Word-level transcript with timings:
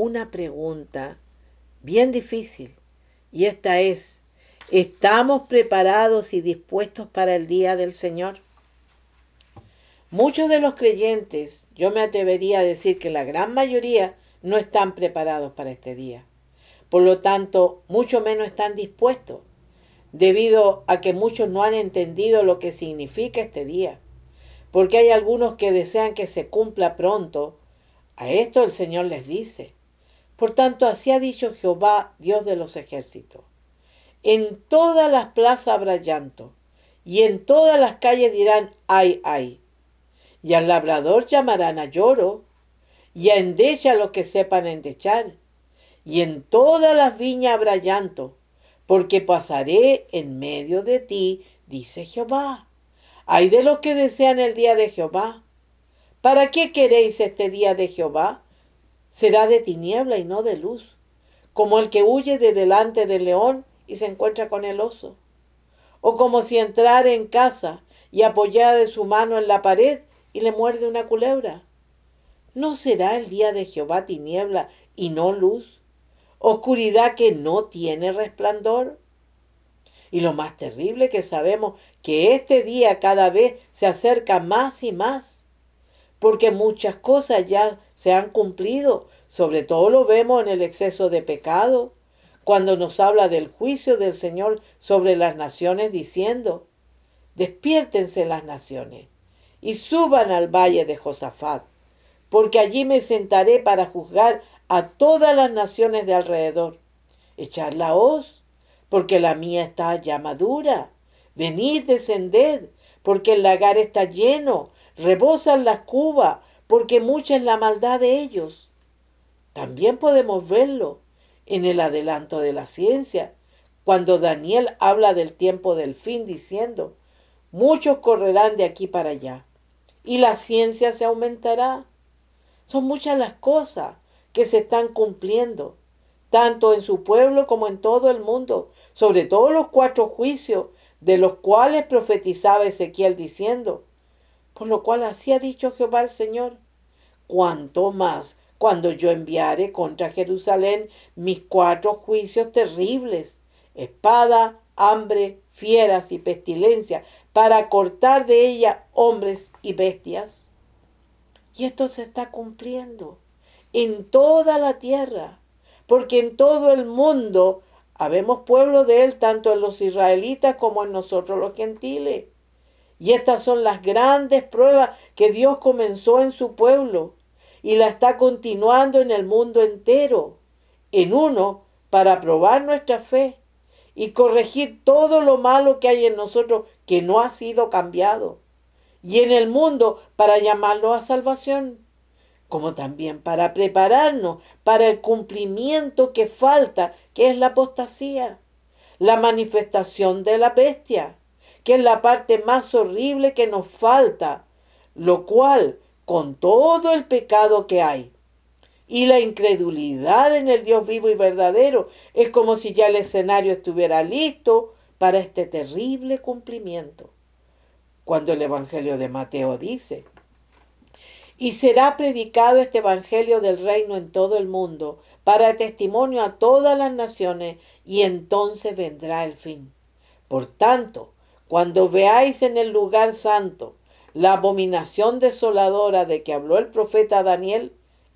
una 0.00 0.30
pregunta 0.30 1.18
bien 1.82 2.10
difícil 2.10 2.74
y 3.30 3.44
esta 3.44 3.80
es, 3.80 4.22
¿estamos 4.70 5.42
preparados 5.42 6.32
y 6.32 6.40
dispuestos 6.40 7.06
para 7.06 7.36
el 7.36 7.46
día 7.46 7.76
del 7.76 7.92
Señor? 7.92 8.38
Muchos 10.10 10.48
de 10.48 10.58
los 10.58 10.74
creyentes, 10.74 11.66
yo 11.74 11.90
me 11.90 12.00
atrevería 12.00 12.60
a 12.60 12.64
decir 12.64 12.98
que 12.98 13.10
la 13.10 13.24
gran 13.24 13.52
mayoría 13.52 14.14
no 14.40 14.56
están 14.56 14.94
preparados 14.94 15.52
para 15.52 15.70
este 15.70 15.94
día. 15.94 16.24
Por 16.88 17.02
lo 17.02 17.18
tanto, 17.18 17.82
mucho 17.86 18.22
menos 18.22 18.46
están 18.46 18.76
dispuestos, 18.76 19.40
debido 20.12 20.82
a 20.86 21.02
que 21.02 21.12
muchos 21.12 21.50
no 21.50 21.62
han 21.62 21.74
entendido 21.74 22.42
lo 22.42 22.58
que 22.58 22.72
significa 22.72 23.42
este 23.42 23.66
día. 23.66 24.00
Porque 24.70 24.96
hay 24.96 25.10
algunos 25.10 25.56
que 25.56 25.72
desean 25.72 26.14
que 26.14 26.26
se 26.26 26.46
cumpla 26.46 26.96
pronto. 26.96 27.58
A 28.16 28.30
esto 28.30 28.64
el 28.64 28.72
Señor 28.72 29.04
les 29.04 29.26
dice, 29.26 29.74
por 30.40 30.52
tanto, 30.52 30.86
así 30.86 31.10
ha 31.10 31.20
dicho 31.20 31.54
Jehová, 31.54 32.14
Dios 32.18 32.46
de 32.46 32.56
los 32.56 32.74
ejércitos. 32.76 33.42
En 34.22 34.58
todas 34.68 35.12
las 35.12 35.26
plazas 35.26 35.68
habrá 35.68 35.96
llanto, 35.96 36.54
y 37.04 37.24
en 37.24 37.44
todas 37.44 37.78
las 37.78 37.96
calles 37.96 38.32
dirán, 38.32 38.74
ay, 38.86 39.20
ay. 39.22 39.60
Y 40.42 40.54
al 40.54 40.66
labrador 40.66 41.26
llamarán 41.26 41.78
a 41.78 41.84
lloro, 41.84 42.46
y 43.12 43.28
a 43.28 43.34
endecha 43.34 43.92
los 43.96 44.12
que 44.12 44.24
sepan 44.24 44.66
endechar. 44.66 45.36
Y 46.06 46.22
en 46.22 46.42
todas 46.42 46.96
las 46.96 47.18
viñas 47.18 47.52
habrá 47.52 47.76
llanto, 47.76 48.34
porque 48.86 49.20
pasaré 49.20 50.06
en 50.10 50.38
medio 50.38 50.82
de 50.82 51.00
ti, 51.00 51.44
dice 51.66 52.06
Jehová. 52.06 52.66
Ay 53.26 53.50
de 53.50 53.62
los 53.62 53.80
que 53.80 53.94
desean 53.94 54.38
el 54.38 54.54
día 54.54 54.74
de 54.74 54.88
Jehová. 54.88 55.44
¿Para 56.22 56.50
qué 56.50 56.72
queréis 56.72 57.20
este 57.20 57.50
día 57.50 57.74
de 57.74 57.88
Jehová? 57.88 58.42
Será 59.10 59.48
de 59.48 59.60
tiniebla 59.60 60.16
y 60.16 60.24
no 60.24 60.42
de 60.42 60.56
luz, 60.56 60.96
como 61.52 61.78
el 61.78 61.90
que 61.90 62.02
huye 62.02 62.38
de 62.38 62.54
delante 62.54 63.06
del 63.06 63.26
león 63.26 63.66
y 63.86 63.96
se 63.96 64.06
encuentra 64.06 64.48
con 64.48 64.64
el 64.64 64.80
oso, 64.80 65.16
o 66.00 66.16
como 66.16 66.42
si 66.42 66.58
entrara 66.58 67.12
en 67.12 67.26
casa 67.26 67.82
y 68.10 68.22
apoyara 68.22 68.86
su 68.86 69.04
mano 69.04 69.36
en 69.36 69.48
la 69.48 69.60
pared 69.60 70.00
y 70.32 70.40
le 70.40 70.52
muerde 70.52 70.88
una 70.88 71.08
culebra. 71.08 71.62
¿No 72.54 72.76
será 72.76 73.16
el 73.16 73.28
día 73.28 73.52
de 73.52 73.64
Jehová 73.64 74.06
tiniebla 74.06 74.68
y 74.96 75.10
no 75.10 75.32
luz? 75.32 75.80
¿Oscuridad 76.38 77.14
que 77.14 77.32
no 77.32 77.64
tiene 77.64 78.12
resplandor? 78.12 78.98
Y 80.10 80.20
lo 80.20 80.32
más 80.32 80.56
terrible 80.56 81.08
que 81.08 81.22
sabemos 81.22 81.78
que 82.02 82.34
este 82.34 82.62
día 82.62 82.98
cada 82.98 83.30
vez 83.30 83.56
se 83.72 83.86
acerca 83.86 84.40
más 84.40 84.82
y 84.82 84.92
más 84.92 85.39
porque 86.20 86.52
muchas 86.52 86.94
cosas 86.94 87.46
ya 87.46 87.80
se 87.94 88.12
han 88.12 88.30
cumplido, 88.30 89.08
sobre 89.26 89.64
todo 89.64 89.90
lo 89.90 90.04
vemos 90.04 90.42
en 90.42 90.48
el 90.48 90.62
exceso 90.62 91.10
de 91.10 91.22
pecado, 91.22 91.94
cuando 92.44 92.76
nos 92.76 93.00
habla 93.00 93.28
del 93.28 93.48
juicio 93.48 93.96
del 93.96 94.14
Señor 94.14 94.60
sobre 94.78 95.16
las 95.16 95.34
naciones 95.34 95.92
diciendo, 95.92 96.66
despiértense 97.34 98.26
las 98.26 98.44
naciones 98.44 99.08
y 99.60 99.74
suban 99.74 100.30
al 100.30 100.48
valle 100.48 100.84
de 100.84 100.96
Josafat, 100.96 101.64
porque 102.28 102.60
allí 102.60 102.84
me 102.84 103.00
sentaré 103.00 103.58
para 103.58 103.86
juzgar 103.86 104.42
a 104.68 104.88
todas 104.88 105.34
las 105.34 105.50
naciones 105.50 106.06
de 106.06 106.14
alrededor. 106.14 106.78
Echad 107.36 107.72
la 107.72 107.94
hoz, 107.94 108.42
porque 108.88 109.20
la 109.20 109.34
mía 109.34 109.62
está 109.62 110.00
ya 110.00 110.18
madura. 110.18 110.90
Venid, 111.34 111.84
descended, 111.84 112.68
porque 113.02 113.32
el 113.32 113.42
lagar 113.42 113.78
está 113.78 114.04
lleno, 114.04 114.70
rebosan 115.02 115.64
las 115.64 115.80
cubas, 115.80 116.38
porque 116.66 117.00
mucha 117.00 117.36
es 117.36 117.42
la 117.42 117.56
maldad 117.56 118.00
de 118.00 118.20
ellos. 118.20 118.70
También 119.52 119.96
podemos 119.96 120.48
verlo 120.48 121.00
en 121.46 121.64
el 121.64 121.80
adelanto 121.80 122.40
de 122.40 122.52
la 122.52 122.66
ciencia, 122.66 123.34
cuando 123.84 124.18
Daniel 124.18 124.76
habla 124.78 125.14
del 125.14 125.32
tiempo 125.32 125.74
del 125.74 125.94
fin, 125.94 126.26
diciendo, 126.26 126.94
muchos 127.50 127.98
correrán 127.98 128.56
de 128.56 128.64
aquí 128.64 128.86
para 128.86 129.10
allá, 129.10 129.44
y 130.04 130.18
la 130.18 130.36
ciencia 130.36 130.92
se 130.92 131.04
aumentará. 131.04 131.84
Son 132.66 132.84
muchas 132.84 133.18
las 133.18 133.32
cosas 133.32 133.94
que 134.32 134.46
se 134.46 134.58
están 134.58 134.88
cumpliendo, 134.88 135.76
tanto 136.30 136.72
en 136.72 136.82
su 136.82 137.02
pueblo 137.02 137.48
como 137.48 137.66
en 137.66 137.80
todo 137.80 138.10
el 138.10 138.20
mundo, 138.20 138.70
sobre 138.92 139.24
todo 139.24 139.50
los 139.50 139.68
cuatro 139.68 140.08
juicios 140.08 140.66
de 141.00 141.18
los 141.18 141.36
cuales 141.36 141.86
profetizaba 141.86 142.64
Ezequiel 142.64 143.16
diciendo, 143.16 143.84
por 144.60 144.68
lo 144.68 144.82
cual 144.82 145.04
así 145.04 145.32
ha 145.32 145.38
dicho 145.38 145.72
Jehová 145.72 146.02
el 146.02 146.10
Señor, 146.10 146.58
cuanto 147.26 147.92
más 147.92 148.36
cuando 148.58 148.92
yo 148.92 149.10
enviare 149.10 149.72
contra 149.72 150.10
Jerusalén 150.10 150.90
mis 151.16 151.40
cuatro 151.40 151.94
juicios 151.94 152.52
terribles, 152.52 153.40
espada, 153.74 154.60
hambre, 154.76 155.40
fieras 155.48 156.12
y 156.12 156.18
pestilencia, 156.18 157.02
para 157.32 157.70
cortar 157.70 158.26
de 158.26 158.48
ella 158.48 158.84
hombres 158.92 159.52
y 159.62 159.72
bestias. 159.72 160.50
Y 161.56 161.64
esto 161.64 161.88
se 161.88 162.02
está 162.02 162.30
cumpliendo 162.30 163.16
en 163.72 164.04
toda 164.04 164.58
la 164.58 164.78
tierra, 164.78 165.40
porque 165.86 166.18
en 166.18 166.36
todo 166.36 166.74
el 166.74 166.84
mundo 166.84 167.62
habemos 167.94 168.40
pueblo 168.40 168.84
de 168.84 169.04
él, 169.04 169.18
tanto 169.18 169.54
en 169.54 169.62
los 169.62 169.80
israelitas 169.80 170.56
como 170.56 170.84
en 170.84 170.92
nosotros 170.92 171.38
los 171.38 171.54
gentiles. 171.54 172.26
Y 173.00 173.14
estas 173.14 173.42
son 173.42 173.64
las 173.64 173.80
grandes 173.80 174.44
pruebas 174.44 174.90
que 175.14 175.32
Dios 175.32 175.58
comenzó 175.58 176.20
en 176.20 176.32
su 176.32 176.54
pueblo 176.54 177.14
y 177.62 177.76
la 177.76 177.88
está 177.88 178.18
continuando 178.18 179.00
en 179.00 179.10
el 179.10 179.24
mundo 179.24 179.62
entero. 179.62 180.36
En 180.92 181.14
uno, 181.14 181.62
para 181.88 182.20
probar 182.20 182.62
nuestra 182.62 182.98
fe 182.98 183.38
y 183.94 184.10
corregir 184.10 184.84
todo 184.84 185.22
lo 185.22 185.38
malo 185.38 185.80
que 185.80 185.88
hay 185.88 186.04
en 186.04 186.14
nosotros 186.14 186.68
que 186.84 187.00
no 187.00 187.20
ha 187.20 187.30
sido 187.30 187.70
cambiado. 187.70 188.38
Y 189.02 189.20
en 189.20 189.32
el 189.32 189.48
mundo, 189.48 189.98
para 190.14 190.38
llamarlo 190.38 190.92
a 190.92 191.00
salvación. 191.00 191.78
Como 192.50 192.74
también 192.74 193.22
para 193.22 193.54
prepararnos 193.54 194.42
para 194.62 194.88
el 194.88 195.00
cumplimiento 195.00 196.12
que 196.12 196.26
falta, 196.26 196.92
que 197.14 197.30
es 197.30 197.38
la 197.38 197.46
apostasía, 197.46 198.40
la 198.98 199.16
manifestación 199.16 200.22
de 200.22 200.36
la 200.36 200.50
bestia 200.50 201.16
que 201.70 201.76
es 201.76 201.84
la 201.84 202.02
parte 202.02 202.42
más 202.44 202.74
horrible 202.74 203.32
que 203.32 203.46
nos 203.46 203.68
falta, 203.68 204.44
lo 204.96 205.24
cual, 205.24 205.78
con 206.04 206.34
todo 206.34 206.92
el 206.92 207.04
pecado 207.04 207.68
que 207.68 207.80
hay, 207.80 208.10
y 208.88 209.06
la 209.06 209.20
incredulidad 209.20 210.36
en 210.36 210.48
el 210.48 210.64
Dios 210.64 210.84
vivo 210.84 211.10
y 211.10 211.14
verdadero. 211.14 211.86
Es 212.12 212.30
como 212.30 212.56
si 212.56 212.72
ya 212.72 212.88
el 212.88 212.96
escenario 212.96 213.52
estuviera 213.52 214.02
listo 214.02 214.74
para 214.98 215.20
este 215.20 215.46
terrible 215.46 216.18
cumplimiento. 216.18 217.10
Cuando 218.04 218.32
el 218.32 218.42
Evangelio 218.42 218.98
de 218.98 219.08
Mateo 219.08 219.56
dice, 219.56 220.04
y 221.38 221.52
será 221.52 221.96
predicado 221.96 222.58
este 222.58 222.78
Evangelio 222.78 223.40
del 223.40 223.62
reino 223.62 223.96
en 223.96 224.10
todo 224.10 224.38
el 224.38 224.48
mundo, 224.48 224.98
para 225.22 225.56
testimonio 225.56 226.22
a 226.22 226.36
todas 226.36 226.76
las 226.76 226.92
naciones, 226.92 227.58
y 227.84 228.02
entonces 228.02 228.74
vendrá 228.74 229.24
el 229.24 229.34
fin. 229.34 229.72
Por 230.26 230.46
tanto, 230.46 231.12
cuando 231.50 231.88
veáis 231.88 232.42
en 232.42 232.56
el 232.56 232.70
lugar 232.70 233.12
santo 233.12 233.74
la 234.14 234.34
abominación 234.34 235.18
desoladora 235.18 236.04
de 236.04 236.22
que 236.22 236.32
habló 236.32 236.58
el 236.58 236.68
profeta 236.68 237.24
Daniel, 237.24 237.72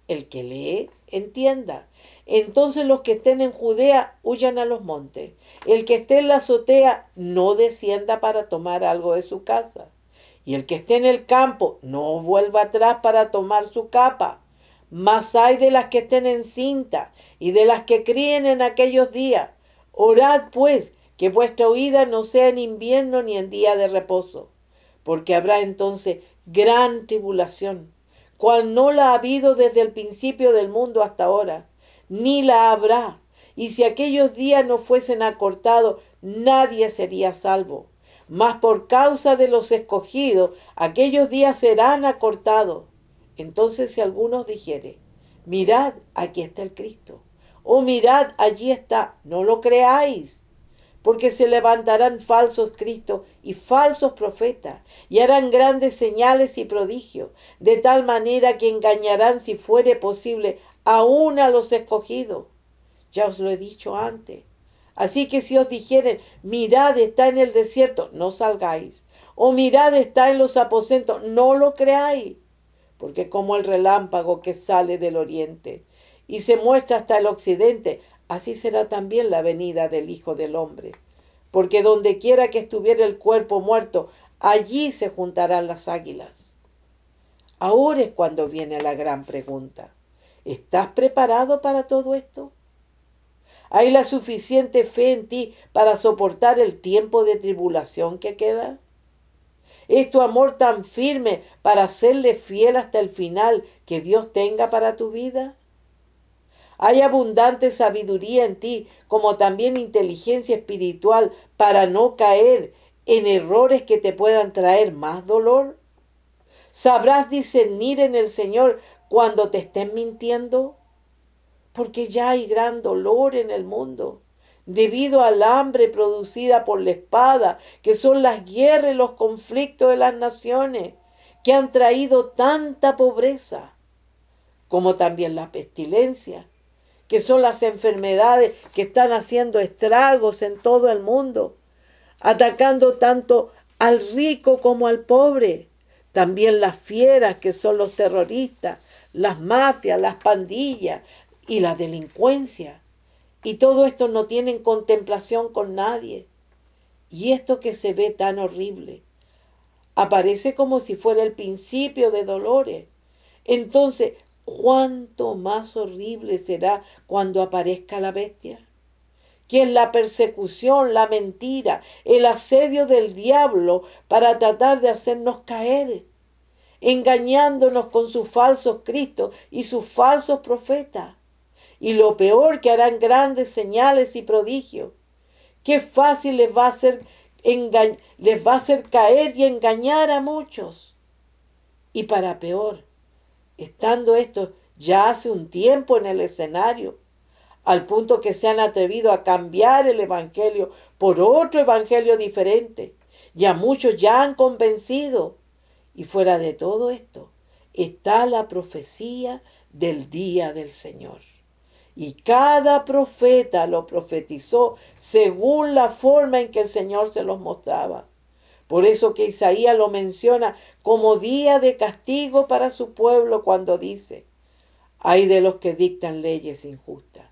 el 0.07 0.29
que 0.29 0.45
lee, 0.45 0.89
entienda. 1.09 1.89
Entonces 2.27 2.87
los 2.87 3.01
que 3.01 3.11
estén 3.11 3.41
en 3.41 3.51
Judea 3.51 4.17
huyan 4.23 4.57
a 4.57 4.65
los 4.65 4.85
montes. 4.85 5.33
El 5.67 5.85
que 5.85 5.97
esté 5.97 6.19
en 6.19 6.29
la 6.29 6.37
azotea 6.37 7.11
no 7.17 7.57
descienda 7.57 8.21
para 8.21 8.49
tomar 8.49 8.85
algo 8.85 9.15
de 9.17 9.23
su 9.23 9.43
casa. 9.43 9.89
Y 10.45 10.55
el 10.55 10.65
que 10.65 10.77
esté 10.77 10.95
en 10.95 11.05
el 11.05 11.27
campo 11.27 11.81
no 11.83 12.21
vuelva 12.21 12.63
atrás 12.63 12.99
para 13.03 13.33
tomar 13.33 13.67
su 13.67 13.89
capa. 13.89 14.39
Mas 14.93 15.35
hay 15.35 15.57
de 15.57 15.73
las 15.73 15.87
que 15.87 15.99
estén 15.99 16.29
en 16.29 16.45
cinta 16.45 17.13
y 17.41 17.51
de 17.51 17.65
las 17.65 17.83
que 17.83 18.05
críen 18.05 18.47
en 18.47 18.63
aquellos 18.63 19.11
días. 19.11 19.51
Orad 19.91 20.51
pues 20.53 20.93
que 21.17 21.29
vuestra 21.29 21.69
huida 21.69 22.07
no 22.07 22.25
sea 22.25 22.49
en 22.49 22.59
invierno 22.59 23.23
ni 23.23 23.37
en 23.37 23.51
día 23.51 23.77
de 23.77 23.89
reposo, 23.89 24.49
porque 25.03 25.35
habrá 25.35 25.61
entonces 25.61 26.21
gran 26.47 27.07
tribulación, 27.07 27.93
cual 28.37 28.75
no 28.75 28.91
la 28.91 29.11
ha 29.11 29.15
habido 29.15 29.55
desde 29.55 29.81
el 29.81 29.93
principio 29.93 30.53
del 30.53 30.69
mundo 30.69 31.03
hasta 31.03 31.25
ahora, 31.25 31.69
ni 32.09 32.43
la 32.43 32.73
habrá. 32.73 33.21
Y 33.57 33.71
si 33.71 33.85
aquellos 33.85 34.35
días 34.35 34.67
no 34.67 34.79
fuesen 34.79 35.23
acortados, 35.23 36.01
nadie 36.21 36.91
sería 36.91 37.33
salvo. 37.35 37.87
Mas 38.27 38.57
por 38.57 38.89
causa 38.89 39.37
de 39.37 39.49
los 39.49 39.71
escogidos, 39.71 40.51
aquellos 40.75 41.31
días 41.31 41.59
serán 41.59 42.05
acortados. 42.05 42.85
Entonces 43.37 43.93
si 43.93 44.01
algunos 44.01 44.47
dijere, 44.47 44.99
mirad, 45.47 45.95
aquí 46.15 46.43
está 46.43 46.63
el 46.63 46.75
Cristo, 46.75 47.23
o 47.63 47.81
mirad, 47.83 48.33
allí 48.39 48.73
está, 48.73 49.17
no 49.25 49.45
lo 49.45 49.61
creáis 49.61 50.44
porque 51.05 51.31
se 51.31 51.47
levantarán 51.47 52.19
falsos 52.19 52.73
Cristos 52.75 53.21
y 53.43 53.53
falsos 53.53 54.15
profetas, 54.15 54.81
y 55.11 55.19
harán 55.19 55.51
grandes 55.51 55.95
señales 55.95 56.57
y 56.57 56.65
prodigios, 56.65 57.29
de 57.61 57.77
tal 57.77 58.07
manera 58.07 58.57
que 58.57 58.71
engañarán, 58.71 59.39
si 59.39 59.55
fuere 59.55 59.97
posible, 59.97 60.59
aún 60.83 61.39
a 61.39 61.51
los 61.51 61.71
escogidos. 61.73 62.47
Ya 63.13 63.27
os 63.27 63.39
lo 63.39 63.51
he 63.51 63.59
dicho 63.59 63.97
antes. 63.97 64.45
Así 64.95 65.29
que 65.29 65.43
si 65.43 65.59
os 65.59 65.69
dijeren, 65.69 66.21
mirad 66.43 66.99
está 66.99 67.29
en 67.29 67.37
el 67.37 67.53
desierto, 67.53 68.09
no 68.15 68.31
salgáis. 68.31 69.05
O 69.35 69.53
mirad 69.53 69.93
está 69.93 70.31
en 70.31 70.39
los 70.39 70.57
aposentos, 70.57 71.23
no 71.23 71.55
lo 71.55 71.75
creáis. 71.75 72.39
Porque 72.97 73.29
como 73.29 73.57
el 73.57 73.65
relámpago 73.65 74.41
que 74.41 74.55
sale 74.55 74.97
del 74.97 75.19
oriente 75.19 75.85
y 76.27 76.41
se 76.41 76.57
muestra 76.57 76.97
hasta 76.97 77.19
el 77.19 77.27
occidente, 77.27 78.01
así 78.29 78.55
será 78.55 78.89
también 78.89 79.31
la 79.31 79.43
venida 79.43 79.89
del 79.89 80.11
Hijo 80.11 80.35
del 80.35 80.57
Hombre. 80.57 80.93
Porque 81.51 81.83
donde 81.83 82.19
quiera 82.19 82.49
que 82.49 82.59
estuviera 82.59 83.07
el 83.07 83.19
cuerpo 83.19 83.61
muerto, 83.61 84.11
allí 84.41 84.93
se 84.93 85.09
juntarán 85.09 85.67
las 85.67 85.89
águilas. 85.89 86.55
Ahora 87.59 88.03
es 88.03 88.11
cuando 88.11 88.49
viene 88.49 88.81
la 88.81 88.95
gran 88.95 89.25
pregunta. 89.25 89.93
¿Estás 90.45 90.89
preparado 90.89 91.63
para 91.63 91.85
todo 91.85 92.15
esto? 92.15 92.53
¿Hay 93.71 93.91
la 93.91 94.05
suficiente 94.05 94.85
fe 94.85 95.13
en 95.13 95.27
ti 95.27 95.55
para 95.73 95.97
soportar 95.97 96.59
el 96.59 96.81
tiempo 96.81 97.25
de 97.25 97.37
tribulación 97.37 98.19
que 98.19 98.37
queda? 98.37 98.79
¿Es 99.89 100.11
tu 100.11 100.21
amor 100.21 100.59
tan 100.59 100.85
firme 100.85 101.43
para 101.63 101.89
serle 101.89 102.35
fiel 102.35 102.77
hasta 102.77 103.01
el 103.01 103.11
final 103.11 103.65
que 103.87 104.01
Dios 104.01 104.33
tenga 104.33 104.71
para 104.71 104.97
tu 104.97 105.11
vida? 105.11 105.57
Hay 106.87 107.01
abundante 107.01 107.71
sabiduría 107.71 108.45
en 108.45 108.57
ti, 108.57 108.89
como 109.09 109.39
también 109.39 109.79
inteligencia 109.79 110.55
espiritual 110.55 111.33
para 111.57 111.87
no 111.87 112.15
caer 112.15 112.75
en 113.07 113.27
errores 113.27 113.85
que 113.85 113.97
te 113.97 114.13
puedan 114.13 114.53
traer 114.53 114.93
más 114.93 115.27
dolor. 115.27 115.79
¿Sabrás 116.73 117.31
discernir 117.31 118.01
en 118.01 118.15
el 118.15 118.29
Señor 118.29 118.81
cuando 119.09 119.49
te 119.49 119.57
estén 119.57 119.95
mintiendo? 119.95 120.77
Porque 121.73 122.09
ya 122.09 122.29
hay 122.29 122.45
gran 122.45 122.83
dolor 122.83 123.35
en 123.35 123.51
el 123.51 123.65
mundo 123.65 124.21
debido 124.67 125.23
al 125.23 125.43
hambre 125.43 125.89
producida 125.89 126.67
por 126.67 126.83
la 126.83 126.91
espada, 126.91 127.59
que 127.81 127.95
son 127.95 128.21
las 128.21 128.45
guerras 128.45 128.93
y 128.93 128.95
los 128.95 129.13
conflictos 129.13 129.89
de 129.89 129.97
las 129.97 130.13
naciones, 130.13 130.93
que 131.45 131.55
han 131.55 131.73
traído 131.73 132.27
tanta 132.27 132.99
pobreza, 132.99 133.73
como 134.69 134.97
también 134.97 135.35
la 135.35 135.51
pestilencia, 135.51 136.47
que 137.15 137.21
son 137.21 137.43
las 137.43 137.63
enfermedades 137.63 138.57
que 138.75 138.83
están 138.83 139.13
haciendo 139.13 139.61
estragos 139.61 140.43
en 140.43 140.59
todo 140.59 140.91
el 140.91 141.01
mundo, 141.01 141.55
atacando 142.19 142.95
tanto 142.95 143.53
al 143.79 144.05
rico 144.17 144.59
como 144.59 144.89
al 144.89 144.99
pobre. 144.99 145.69
También 146.11 146.59
las 146.59 146.77
fieras 146.77 147.37
que 147.37 147.53
son 147.53 147.79
los 147.79 147.93
terroristas, 147.93 148.81
las 149.13 149.39
mafias, 149.39 150.01
las 150.01 150.17
pandillas 150.17 151.03
y 151.47 151.61
la 151.61 151.77
delincuencia. 151.77 152.83
Y 153.45 153.59
todo 153.59 153.87
esto 153.87 154.09
no 154.09 154.27
tienen 154.27 154.59
contemplación 154.59 155.53
con 155.53 155.77
nadie. 155.77 156.27
Y 157.11 157.31
esto 157.31 157.61
que 157.61 157.75
se 157.75 157.95
ve 157.95 158.11
tan 158.11 158.41
horrible 158.41 159.05
aparece 159.95 160.57
como 160.57 160.81
si 160.81 160.97
fuera 160.97 161.23
el 161.23 161.31
principio 161.31 162.11
de 162.11 162.25
dolores. 162.25 162.87
Entonces, 163.45 164.15
cuánto 164.45 165.35
más 165.35 165.77
horrible 165.77 166.39
será 166.39 166.83
cuando 167.07 167.43
aparezca 167.43 168.01
la 168.01 168.13
bestia. 168.13 168.59
Que 169.49 169.63
es 169.63 169.71
la 169.71 169.93
persecución, 169.93 170.95
la 170.95 171.07
mentira, 171.07 171.83
el 172.05 172.25
asedio 172.25 172.87
del 172.87 173.15
diablo 173.15 173.83
para 174.09 174.39
tratar 174.39 174.81
de 174.81 174.89
hacernos 174.89 175.41
caer, 175.45 176.07
engañándonos 176.81 177.89
con 177.89 178.09
sus 178.09 178.29
falsos 178.29 178.79
Cristos 178.85 179.35
y 179.51 179.65
sus 179.65 179.85
falsos 179.85 180.41
profetas. 180.41 181.17
Y 181.81 181.95
lo 181.95 182.17
peor 182.17 182.61
que 182.61 182.71
harán 182.71 182.99
grandes 182.99 183.51
señales 183.51 184.17
y 184.17 184.23
prodigios. 184.23 184.93
Qué 185.63 185.81
fácil 185.81 186.37
les 186.39 186.57
va 186.57 186.69
a 186.69 186.77
les 188.19 188.47
va 188.47 188.53
a 188.55 188.57
hacer 188.57 188.89
caer 188.89 189.37
y 189.37 189.45
engañar 189.45 190.11
a 190.11 190.21
muchos. 190.21 190.97
Y 191.93 192.05
para 192.05 192.41
peor, 192.41 192.85
estando 193.59 194.15
esto 194.15 194.53
ya 194.77 195.09
hace 195.11 195.31
un 195.31 195.49
tiempo 195.49 195.97
en 195.97 196.07
el 196.07 196.21
escenario, 196.21 196.99
al 197.65 197.87
punto 197.87 198.21
que 198.21 198.35
se 198.35 198.49
han 198.49 198.61
atrevido 198.61 199.13
a 199.13 199.23
cambiar 199.23 199.89
el 199.89 200.01
Evangelio 200.01 200.71
por 200.99 201.21
otro 201.21 201.61
Evangelio 201.61 202.17
diferente, 202.17 202.95
y 203.35 203.47
a 203.47 203.55
muchos 203.55 203.97
ya 203.97 204.23
han 204.23 204.35
convencido. 204.35 205.39
Y 205.95 206.05
fuera 206.05 206.39
de 206.39 206.53
todo 206.53 206.91
esto 206.91 207.31
está 207.73 208.27
la 208.27 208.49
profecía 208.49 209.43
del 209.73 210.11
día 210.11 210.53
del 210.53 210.71
Señor. 210.71 211.21
Y 211.97 212.15
cada 212.15 212.85
profeta 212.85 213.67
lo 213.67 213.87
profetizó 213.87 214.77
según 214.99 215.75
la 215.75 215.89
forma 215.89 216.41
en 216.41 216.51
que 216.51 216.61
el 216.61 216.69
Señor 216.69 217.13
se 217.13 217.23
los 217.23 217.41
mostraba. 217.41 218.09
Por 218.75 218.87
eso 218.87 219.15
que 219.15 219.27
Isaías 219.27 219.79
lo 219.79 219.87
menciona 219.87 220.57
como 220.83 221.19
día 221.19 221.61
de 221.61 221.77
castigo 221.77 222.49
para 222.49 222.71
su 222.71 222.93
pueblo 222.93 223.45
cuando 223.45 223.79
dice, 223.79 224.25
hay 224.99 225.27
de 225.27 225.41
los 225.41 225.59
que 225.59 225.75
dictan 225.75 226.23
leyes 226.23 226.65
injustas 226.65 227.29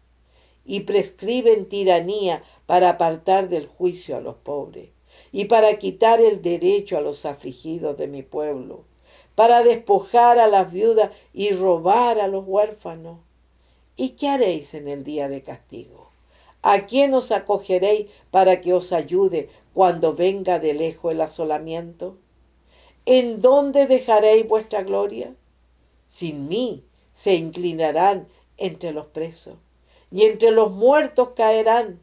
y 0.64 0.82
prescriben 0.82 1.68
tiranía 1.68 2.44
para 2.66 2.90
apartar 2.90 3.48
del 3.48 3.66
juicio 3.66 4.16
a 4.16 4.20
los 4.20 4.36
pobres 4.36 4.90
y 5.32 5.46
para 5.46 5.78
quitar 5.78 6.20
el 6.20 6.42
derecho 6.42 6.96
a 6.96 7.00
los 7.00 7.26
afligidos 7.26 7.96
de 7.98 8.06
mi 8.06 8.22
pueblo, 8.22 8.84
para 9.34 9.64
despojar 9.64 10.38
a 10.38 10.46
las 10.46 10.70
viudas 10.70 11.10
y 11.34 11.50
robar 11.50 12.20
a 12.20 12.28
los 12.28 12.44
huérfanos. 12.46 13.18
¿Y 13.96 14.10
qué 14.10 14.28
haréis 14.28 14.74
en 14.74 14.86
el 14.86 15.02
día 15.02 15.28
de 15.28 15.42
castigo? 15.42 16.11
¿A 16.62 16.86
quién 16.86 17.12
os 17.12 17.32
acogeréis 17.32 18.10
para 18.30 18.60
que 18.60 18.72
os 18.72 18.92
ayude 18.92 19.48
cuando 19.74 20.14
venga 20.14 20.60
de 20.60 20.74
lejos 20.74 21.12
el 21.12 21.20
asolamiento? 21.20 22.16
¿En 23.04 23.40
dónde 23.40 23.88
dejaréis 23.88 24.46
vuestra 24.46 24.82
gloria? 24.82 25.34
Sin 26.06 26.46
mí 26.46 26.84
se 27.12 27.34
inclinarán 27.34 28.28
entre 28.58 28.92
los 28.92 29.06
presos, 29.06 29.56
y 30.12 30.22
entre 30.22 30.52
los 30.52 30.70
muertos 30.70 31.30
caerán, 31.34 32.00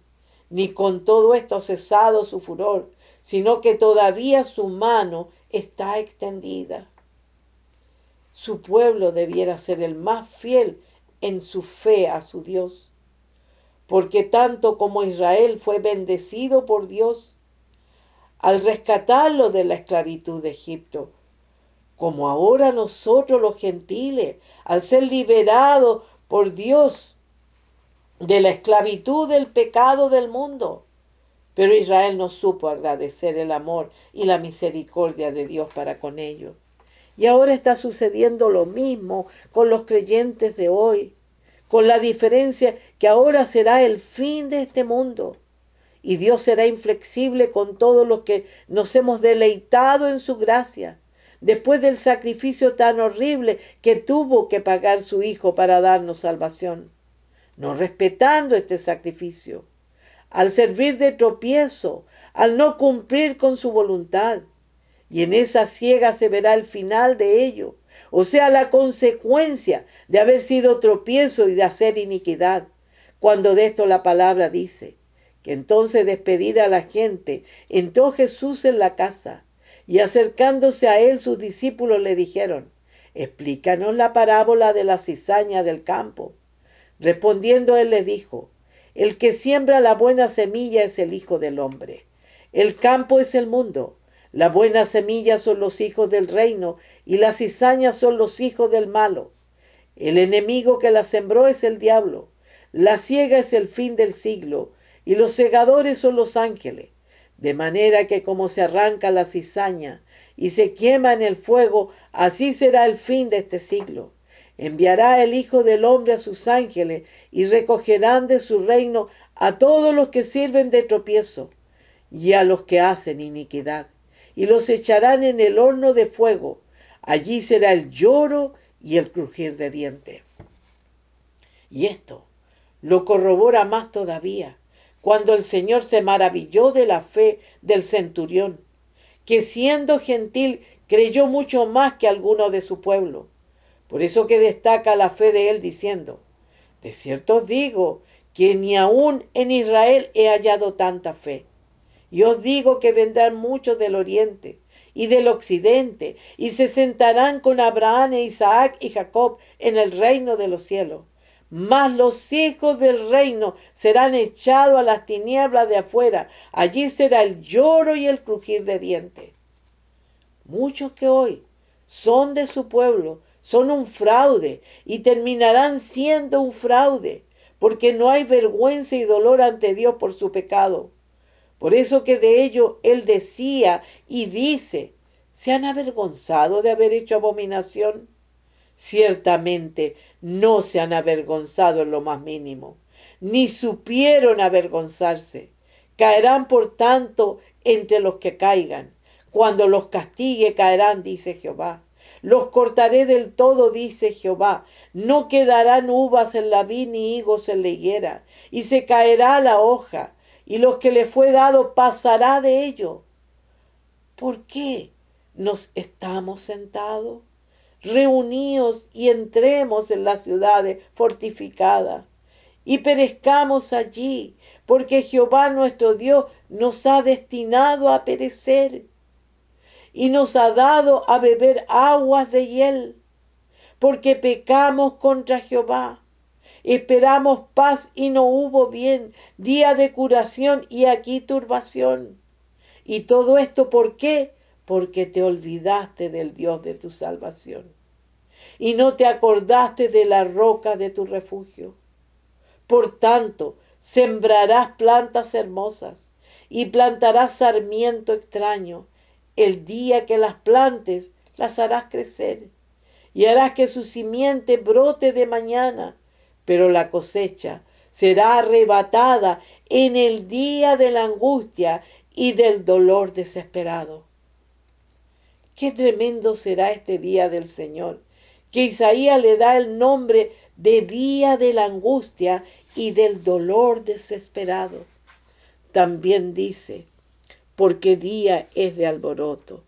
ni 0.50 0.74
con 0.74 1.06
todo 1.06 1.36
esto 1.36 1.62
cesado 1.62 2.26
su 2.26 2.42
furor, 2.42 2.92
sino 3.22 3.62
que 3.62 3.76
todavía 3.76 4.44
su 4.44 4.68
mano 4.68 5.30
está 5.50 6.00
extendida. 6.00 6.90
Su 8.34 8.62
pueblo 8.62 9.14
debiera 9.14 9.58
ser 9.58 9.82
el 9.82 9.96
más 9.96 10.28
fiel 10.28 10.82
en 11.22 11.42
su 11.42 11.62
fe 11.62 12.08
a 12.08 12.22
su 12.22 12.42
Dios. 12.44 12.89
Porque 13.90 14.24
tanto 14.24 14.78
como 14.78 15.04
Israel 15.04 15.60
fue 15.60 15.80
bendecido 15.80 16.68
por 16.68 16.88
Dios 16.88 17.38
al 18.38 18.62
rescatarlo 18.62 19.50
de 19.50 19.64
la 19.64 19.74
esclavitud 19.74 20.44
de 20.44 20.52
Egipto, 20.52 21.10
como 21.98 22.30
ahora 22.30 22.72
nosotros 22.72 23.42
los 23.42 23.58
gentiles, 23.58 24.36
al 24.64 24.84
ser 24.84 25.04
liberados 25.04 26.04
por 26.28 26.54
Dios 26.54 27.18
de 28.20 28.42
la 28.42 28.52
esclavitud 28.52 29.28
del 29.28 29.48
pecado 29.48 30.10
del 30.10 30.30
mundo. 30.30 30.86
Pero 31.56 31.74
Israel 31.74 32.16
no 32.16 32.30
supo 32.30 32.70
agradecer 32.70 33.40
el 33.40 33.52
amor 33.52 33.90
y 34.14 34.26
la 34.26 34.38
misericordia 34.38 35.32
de 35.32 35.48
Dios 35.48 35.74
para 35.74 36.00
con 36.00 36.20
ellos. 36.20 36.54
Y 37.18 37.26
ahora 37.26 37.56
está 37.56 37.76
sucediendo 37.76 38.52
lo 38.52 38.68
mismo 38.68 39.26
con 39.52 39.68
los 39.70 39.82
creyentes 39.82 40.56
de 40.56 40.70
hoy, 40.70 41.16
con 41.70 41.88
la 41.88 42.00
diferencia 42.00 42.76
que 42.98 43.08
ahora 43.08 43.46
será 43.46 43.84
el 43.84 44.00
fin 44.00 44.50
de 44.50 44.64
este 44.64 44.84
mundo. 44.84 45.38
Y 46.02 46.18
Dios 46.18 46.42
será 46.42 46.66
inflexible 46.66 47.52
con 47.52 47.78
todos 47.78 48.06
los 48.08 48.22
que 48.22 48.46
nos 48.68 48.94
hemos 48.96 49.22
deleitado 49.22 50.10
en 50.10 50.20
su 50.20 50.38
gracia, 50.38 51.00
después 51.42 51.80
del 51.80 51.98
sacrificio 51.98 52.74
tan 52.74 53.00
horrible 53.00 53.60
que 53.82 53.96
tuvo 53.96 54.48
que 54.48 54.62
pagar 54.62 55.04
su 55.04 55.22
Hijo 55.22 55.56
para 55.56 55.80
darnos 55.80 56.18
salvación, 56.20 56.92
no 57.56 57.76
respetando 57.76 58.56
este 58.56 58.80
sacrificio, 58.80 59.66
al 60.32 60.52
servir 60.52 60.98
de 60.98 61.12
tropiezo, 61.12 62.04
al 62.34 62.58
no 62.58 62.78
cumplir 62.78 63.38
con 63.38 63.58
su 63.58 63.72
voluntad. 63.72 64.42
Y 65.08 65.22
en 65.22 65.34
esa 65.34 65.68
ciega 65.68 66.14
se 66.14 66.30
verá 66.30 66.56
el 66.56 66.66
final 66.66 67.18
de 67.18 67.44
ello, 67.44 67.76
o 68.12 68.24
sea, 68.24 68.50
la 68.50 68.70
consecuencia 68.70 69.86
de 70.08 70.20
haber 70.20 70.40
sido 70.40 70.80
tropiezo 70.80 71.48
y 71.50 71.56
de 71.56 71.64
hacer 71.64 71.98
iniquidad. 71.98 72.68
Cuando 73.20 73.56
de 73.56 73.66
esto 73.66 73.86
la 73.86 74.04
palabra 74.04 74.50
dice 74.50 74.96
que 75.44 75.54
entonces 75.54 76.06
despedida 76.06 76.66
a 76.66 76.70
la 76.70 76.84
gente, 76.84 77.44
entró 77.70 78.12
Jesús 78.12 78.66
en 78.66 78.80
la 78.80 78.96
casa 78.96 79.46
y 79.88 80.00
acercándose 80.00 80.88
a 80.88 81.00
él 81.00 81.20
sus 81.20 81.40
discípulos 81.40 82.00
le 82.00 82.16
dijeron, 82.16 82.72
explícanos 83.14 83.96
la 83.96 84.14
parábola 84.14 84.74
de 84.74 84.84
la 84.84 84.98
cizaña 84.98 85.64
del 85.64 85.84
campo. 85.84 86.34
Respondiendo 87.00 87.78
él 87.78 87.90
les 87.90 88.06
dijo, 88.06 88.50
el 88.96 89.18
que 89.18 89.32
siembra 89.32 89.80
la 89.80 89.96
buena 89.96 90.28
semilla 90.28 90.84
es 90.84 91.00
el 91.00 91.14
Hijo 91.14 91.40
del 91.40 91.60
Hombre. 91.60 92.06
El 92.52 92.76
campo 92.76 93.20
es 93.20 93.36
el 93.36 93.48
mundo. 93.48 93.99
La 94.32 94.50
buena 94.50 94.86
semilla 94.86 95.40
son 95.40 95.60
los 95.60 95.82
hijos 95.82 96.10
del 96.10 96.28
reino 96.28 96.78
y 97.06 97.18
las 97.18 97.38
cizañas 97.38 97.96
son 97.96 98.18
los 98.18 98.40
hijos 98.40 98.70
del 98.70 98.88
malo. 98.88 99.32
El 99.96 100.18
enemigo 100.18 100.80
que 100.80 100.92
la 100.92 101.04
sembró 101.04 101.48
es 101.48 101.64
el 101.64 101.80
diablo. 101.80 102.30
La 102.72 102.98
ciega 102.98 103.40
es 103.40 103.54
el 103.54 103.68
fin 103.68 103.96
del 103.96 104.14
siglo 104.14 104.72
y 105.04 105.16
los 105.16 105.32
segadores 105.32 105.98
son 105.98 106.16
los 106.16 106.38
ángeles. 106.38 106.90
De 107.38 107.54
manera 107.54 108.06
que 108.06 108.22
como 108.22 108.50
se 108.50 108.62
arranca 108.62 109.12
la 109.12 109.26
cizaña 109.26 110.04
y 110.36 110.52
se 110.52 110.74
quema 110.74 111.14
en 111.14 111.22
el 111.22 111.36
fuego, 111.36 111.90
así 112.12 112.54
será 112.54 112.86
el 112.86 112.98
fin 112.98 113.30
de 113.30 113.38
este 113.38 113.60
siglo. 113.60 114.14
Enviará 114.58 115.24
el 115.24 115.34
Hijo 115.34 115.64
del 115.64 115.86
Hombre 115.86 116.14
a 116.14 116.18
sus 116.18 116.50
ángeles 116.50 117.04
y 117.32 117.46
recogerán 117.46 118.28
de 118.28 118.42
su 118.42 118.60
reino 118.60 119.08
a 119.36 119.58
todos 119.58 119.96
los 119.96 120.10
que 120.10 120.24
sirven 120.24 120.70
de 120.70 120.84
tropiezo 120.84 121.50
y 122.12 122.34
a 122.34 122.44
los 122.44 122.64
que 122.64 122.82
hacen 122.82 123.22
iniquidad, 123.22 123.88
y 124.36 124.46
los 124.46 124.70
echarán 124.70 125.24
en 125.24 125.40
el 125.40 125.60
horno 125.60 125.94
de 125.94 126.06
fuego. 126.06 126.60
Allí 127.02 127.42
será 127.42 127.74
el 127.74 127.90
lloro 127.90 128.54
y 128.82 128.98
el 128.98 129.12
crujir 129.12 129.58
de 129.58 129.70
dientes. 129.70 130.22
Y 131.70 131.86
esto 131.86 132.26
lo 132.82 133.06
corrobora 133.06 133.66
más 133.66 133.92
todavía 133.92 134.58
cuando 135.02 135.34
el 135.34 135.44
Señor 135.44 135.84
se 135.84 136.02
maravilló 136.02 136.72
de 136.72 136.86
la 136.86 137.02
fe 137.02 137.40
del 137.62 137.84
centurión, 137.84 138.60
que 139.26 139.42
siendo 139.42 140.00
gentil 140.00 140.62
creyó 140.88 141.26
mucho 141.26 141.66
más 141.66 141.94
que 141.94 142.08
alguno 142.08 142.50
de 142.50 142.62
su 142.62 142.82
pueblo 142.82 143.28
por 143.90 144.04
eso 144.04 144.28
que 144.28 144.40
destaca 144.40 144.96
la 144.96 145.10
fe 145.10 145.32
de 145.32 145.50
él 145.50 145.62
diciendo, 145.62 146.20
de 146.84 146.92
cierto 146.92 147.38
os 147.38 147.48
digo 147.48 148.04
que 148.36 148.54
ni 148.54 148.78
aún 148.78 149.26
en 149.34 149.50
Israel 149.50 150.12
he 150.14 150.30
hallado 150.30 150.76
tanta 150.76 151.16
fe. 151.16 151.46
Y 152.12 152.24
os 152.24 152.42
digo 152.42 152.80
que 152.80 152.92
vendrán 152.92 153.36
muchos 153.36 153.78
del 153.78 153.96
oriente 153.96 154.60
y 154.94 155.08
del 155.08 155.28
occidente 155.28 156.18
y 156.38 156.52
se 156.52 156.68
sentarán 156.68 157.40
con 157.40 157.60
Abraham, 157.60 158.14
e 158.14 158.24
Isaac 158.24 158.78
y 158.80 158.90
Jacob 158.90 159.38
en 159.60 159.78
el 159.78 159.92
reino 159.92 160.38
de 160.38 160.48
los 160.48 160.64
cielos. 160.64 161.06
Mas 161.50 161.92
los 161.94 162.32
hijos 162.32 162.80
del 162.80 163.10
reino 163.10 163.56
serán 163.74 164.14
echados 164.14 164.80
a 164.80 164.84
las 164.84 165.06
tinieblas 165.06 165.68
de 165.68 165.78
afuera. 165.78 166.28
Allí 166.52 166.90
será 166.90 167.24
el 167.24 167.42
lloro 167.42 167.96
y 167.96 168.06
el 168.06 168.24
crujir 168.24 168.66
de 168.66 168.78
dientes. 168.78 169.32
Muchos 170.46 170.92
que 170.92 171.08
hoy 171.08 171.44
son 171.88 172.34
de 172.34 172.46
su 172.46 172.68
pueblo 172.68 173.22
son 173.42 173.72
un 173.72 173.88
fraude 173.88 174.62
y 174.86 175.00
terminarán 175.00 175.80
siendo 175.80 176.42
un 176.42 176.54
fraude, 176.54 177.24
porque 177.58 177.94
no 177.94 178.10
hay 178.10 178.24
vergüenza 178.24 178.96
y 178.96 179.04
dolor 179.04 179.42
ante 179.42 179.74
Dios 179.74 179.96
por 179.96 180.14
su 180.14 180.32
pecado. 180.32 180.92
Por 181.60 181.74
eso 181.74 182.04
que 182.04 182.18
de 182.18 182.44
ello 182.44 182.80
él 182.84 183.06
decía 183.06 183.84
y 184.08 184.26
dice, 184.26 184.94
¿se 185.34 185.52
han 185.52 185.66
avergonzado 185.66 186.62
de 186.62 186.72
haber 186.72 186.94
hecho 186.94 187.16
abominación? 187.16 188.10
Ciertamente 188.76 189.98
no 190.22 190.62
se 190.62 190.80
han 190.80 190.94
avergonzado 190.94 191.82
en 191.82 191.92
lo 191.92 192.00
más 192.00 192.22
mínimo, 192.22 192.78
ni 193.20 193.50
supieron 193.50 194.40
avergonzarse. 194.40 195.52
Caerán 195.98 196.48
por 196.48 196.78
tanto 196.78 197.40
entre 197.66 198.00
los 198.00 198.16
que 198.16 198.38
caigan. 198.38 198.96
Cuando 199.32 199.68
los 199.68 199.88
castigue 199.88 200.56
caerán, 200.56 201.04
dice 201.04 201.34
Jehová. 201.34 201.84
Los 202.22 202.50
cortaré 202.50 203.06
del 203.06 203.34
todo, 203.34 203.72
dice 203.72 204.14
Jehová. 204.14 204.66
No 204.94 205.28
quedarán 205.28 205.90
uvas 205.90 206.36
en 206.36 206.50
la 206.50 206.64
vid 206.64 206.88
ni 206.88 207.18
higos 207.18 207.50
en 207.50 207.62
la 207.62 207.68
higuera, 207.68 208.24
y 208.50 208.64
se 208.64 208.86
caerá 208.86 209.40
la 209.42 209.60
hoja, 209.60 210.14
y 210.50 210.58
lo 210.58 210.80
que 210.80 210.92
le 210.92 211.06
fue 211.06 211.32
dado 211.32 211.76
pasará 211.76 212.42
de 212.42 212.66
ello. 212.66 213.04
¿Por 214.16 214.48
qué 214.48 214.92
nos 215.36 215.70
estamos 215.76 216.42
sentados? 216.42 217.22
Reuníos 217.84 218.90
y 218.92 219.10
entremos 219.10 219.92
en 219.92 220.04
las 220.04 220.24
ciudades 220.24 220.84
fortificadas 220.94 222.04
y 222.66 222.80
perezcamos 222.80 223.74
allí, 223.74 224.36
porque 224.66 225.04
Jehová 225.04 225.52
nuestro 225.52 225.94
Dios 225.94 226.26
nos 226.50 226.86
ha 226.88 227.04
destinado 227.04 227.90
a 227.90 228.04
perecer 228.04 228.88
y 229.94 230.10
nos 230.10 230.36
ha 230.36 230.52
dado 230.52 231.08
a 231.10 231.20
beber 231.20 231.64
aguas 231.70 232.32
de 232.32 232.48
hiel, 232.48 233.02
porque 233.78 234.16
pecamos 234.16 234.96
contra 234.96 235.40
Jehová. 235.40 236.04
Esperamos 236.64 237.42
paz 237.54 237.92
y 237.96 238.10
no 238.10 238.26
hubo 238.26 238.68
bien, 238.68 239.14
día 239.38 239.76
de 239.76 239.92
curación 239.92 240.62
y 240.70 240.86
aquí 240.86 241.22
turbación. 241.22 242.20
Y 242.84 243.02
todo 243.02 243.38
esto 243.38 243.70
¿por 243.70 243.98
qué? 243.98 244.34
Porque 244.66 245.06
te 245.06 245.24
olvidaste 245.24 246.10
del 246.10 246.34
Dios 246.34 246.62
de 246.62 246.76
tu 246.76 246.92
salvación 246.92 247.80
y 248.58 248.74
no 248.74 248.96
te 248.96 249.06
acordaste 249.06 249.90
de 249.90 250.06
la 250.06 250.24
roca 250.24 250.76
de 250.76 250.90
tu 250.90 251.06
refugio. 251.06 251.76
Por 252.68 253.00
tanto, 253.00 253.58
sembrarás 253.80 254.74
plantas 254.74 255.34
hermosas 255.34 256.10
y 256.50 256.66
plantarás 256.66 257.34
sarmiento 257.34 258.14
extraño 258.14 258.88
el 259.36 259.66
día 259.66 260.06
que 260.06 260.18
las 260.18 260.36
plantes, 260.36 261.12
las 261.38 261.60
harás 261.60 261.86
crecer 261.90 262.50
y 263.14 263.26
harás 263.26 263.54
que 263.54 263.68
su 263.68 263.84
simiente 263.84 264.58
brote 264.58 265.14
de 265.14 265.26
mañana, 265.26 265.96
pero 266.50 266.68
la 266.68 266.90
cosecha 266.90 267.62
será 267.92 268.40
arrebatada 268.40 269.40
en 269.70 269.96
el 269.96 270.28
día 270.28 270.78
de 270.78 270.90
la 270.90 271.04
angustia 271.04 271.84
y 272.16 272.32
del 272.32 272.66
dolor 272.66 273.14
desesperado. 273.14 274.04
Qué 275.54 275.72
tremendo 275.72 276.34
será 276.34 276.72
este 276.72 276.98
día 276.98 277.30
del 277.30 277.48
Señor, 277.48 278.02
que 278.50 278.64
Isaías 278.64 279.22
le 279.22 279.38
da 279.38 279.58
el 279.58 279.78
nombre 279.78 280.32
de 280.58 280.82
día 280.82 281.38
de 281.38 281.54
la 281.54 281.66
angustia 281.66 282.44
y 282.76 282.94
del 282.94 283.24
dolor 283.24 283.84
desesperado. 283.84 284.86
También 285.72 286.34
dice, 286.34 286.86
porque 287.56 287.96
día 287.96 288.48
es 288.56 288.76
de 288.76 288.88
alboroto, 288.88 289.64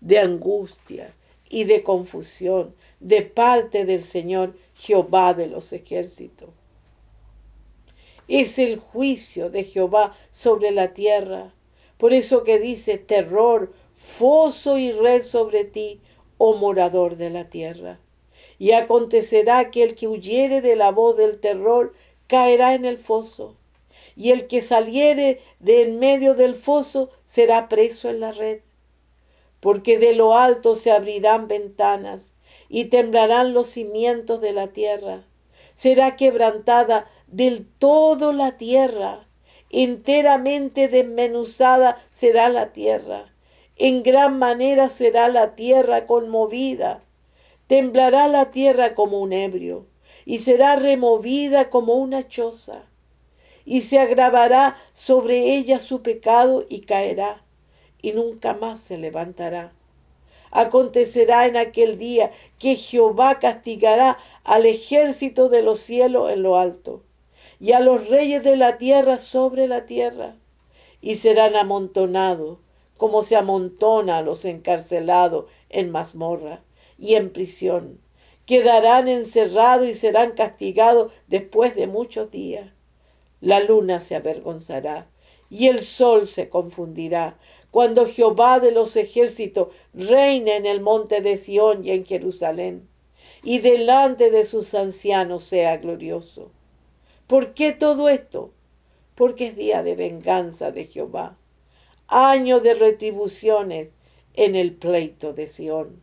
de 0.00 0.20
angustia 0.20 1.12
y 1.50 1.64
de 1.64 1.82
confusión 1.82 2.76
de 3.00 3.22
parte 3.22 3.84
del 3.84 4.04
Señor 4.04 4.54
Jehová 4.82 5.32
de 5.32 5.46
los 5.46 5.72
ejércitos. 5.72 6.48
Es 8.26 8.58
el 8.58 8.80
juicio 8.80 9.48
de 9.48 9.62
Jehová 9.62 10.12
sobre 10.32 10.72
la 10.72 10.92
tierra. 10.92 11.54
Por 11.98 12.12
eso 12.12 12.42
que 12.42 12.58
dice 12.58 12.98
terror, 12.98 13.72
foso 13.94 14.78
y 14.78 14.90
red 14.90 15.22
sobre 15.22 15.64
ti, 15.64 16.00
oh 16.36 16.54
morador 16.54 17.14
de 17.16 17.30
la 17.30 17.48
tierra. 17.48 18.00
Y 18.58 18.72
acontecerá 18.72 19.70
que 19.70 19.84
el 19.84 19.94
que 19.94 20.08
huyere 20.08 20.60
de 20.60 20.74
la 20.74 20.90
voz 20.90 21.16
del 21.16 21.38
terror 21.38 21.92
caerá 22.26 22.74
en 22.74 22.84
el 22.84 22.98
foso, 22.98 23.56
y 24.16 24.32
el 24.32 24.48
que 24.48 24.62
saliere 24.62 25.40
de 25.60 25.82
en 25.82 26.00
medio 26.00 26.34
del 26.34 26.56
foso 26.56 27.10
será 27.24 27.68
preso 27.68 28.08
en 28.08 28.18
la 28.18 28.32
red. 28.32 28.62
Porque 29.60 29.98
de 29.98 30.16
lo 30.16 30.36
alto 30.36 30.74
se 30.74 30.90
abrirán 30.90 31.46
ventanas 31.46 32.34
y 32.68 32.86
temblarán 32.86 33.54
los 33.54 33.68
cimientos 33.68 34.40
de 34.40 34.52
la 34.52 34.68
tierra. 34.68 35.24
Será 35.74 36.16
quebrantada 36.16 37.08
del 37.26 37.66
todo 37.66 38.32
la 38.32 38.58
tierra, 38.58 39.26
enteramente 39.70 40.88
desmenuzada 40.88 41.96
será 42.10 42.48
la 42.48 42.72
tierra. 42.72 43.32
En 43.76 44.02
gran 44.02 44.38
manera 44.38 44.88
será 44.88 45.28
la 45.28 45.54
tierra 45.54 46.06
conmovida. 46.06 47.00
Temblará 47.66 48.28
la 48.28 48.50
tierra 48.50 48.94
como 48.94 49.20
un 49.20 49.32
ebrio 49.32 49.86
y 50.24 50.40
será 50.40 50.76
removida 50.76 51.70
como 51.70 51.94
una 51.94 52.28
choza. 52.28 52.84
Y 53.64 53.82
se 53.82 53.98
agravará 53.98 54.76
sobre 54.92 55.56
ella 55.56 55.80
su 55.80 56.02
pecado 56.02 56.64
y 56.68 56.80
caerá, 56.80 57.44
y 58.02 58.12
nunca 58.12 58.54
más 58.54 58.80
se 58.80 58.98
levantará. 58.98 59.72
Acontecerá 60.52 61.46
en 61.46 61.56
aquel 61.56 61.98
día 61.98 62.30
que 62.58 62.76
Jehová 62.76 63.38
castigará 63.38 64.18
al 64.44 64.66
ejército 64.66 65.48
de 65.48 65.62
los 65.62 65.80
cielos 65.80 66.30
en 66.30 66.42
lo 66.42 66.56
alto, 66.56 67.02
y 67.58 67.72
a 67.72 67.80
los 67.80 68.08
reyes 68.08 68.44
de 68.44 68.56
la 68.56 68.78
tierra 68.78 69.18
sobre 69.18 69.66
la 69.66 69.86
tierra, 69.86 70.36
y 71.00 71.16
serán 71.16 71.56
amontonados 71.56 72.58
como 72.98 73.22
se 73.22 73.34
amontona 73.34 74.18
a 74.18 74.22
los 74.22 74.44
encarcelados 74.44 75.46
en 75.70 75.90
mazmorra 75.90 76.62
y 76.98 77.14
en 77.14 77.30
prisión. 77.30 78.00
Quedarán 78.46 79.08
encerrados 79.08 79.88
y 79.88 79.94
serán 79.94 80.32
castigados 80.32 81.12
después 81.26 81.74
de 81.74 81.86
muchos 81.86 82.30
días. 82.30 82.70
La 83.40 83.58
luna 83.58 84.00
se 84.00 84.14
avergonzará 84.14 85.08
y 85.50 85.68
el 85.68 85.80
sol 85.80 86.26
se 86.28 86.48
confundirá, 86.48 87.38
cuando 87.72 88.06
Jehová 88.06 88.60
de 88.60 88.70
los 88.70 88.96
ejércitos 88.96 89.68
reine 89.94 90.56
en 90.56 90.66
el 90.66 90.82
monte 90.82 91.22
de 91.22 91.38
Sión 91.38 91.84
y 91.84 91.90
en 91.90 92.04
Jerusalén, 92.04 92.86
y 93.42 93.60
delante 93.60 94.30
de 94.30 94.44
sus 94.44 94.74
ancianos 94.74 95.42
sea 95.42 95.78
glorioso. 95.78 96.52
¿Por 97.26 97.54
qué 97.54 97.72
todo 97.72 98.10
esto? 98.10 98.52
Porque 99.14 99.46
es 99.46 99.56
día 99.56 99.82
de 99.82 99.96
venganza 99.96 100.70
de 100.70 100.84
Jehová, 100.84 101.38
año 102.08 102.60
de 102.60 102.74
retribuciones 102.74 103.88
en 104.34 104.54
el 104.54 104.74
pleito 104.74 105.32
de 105.32 105.46
Sión. 105.46 105.98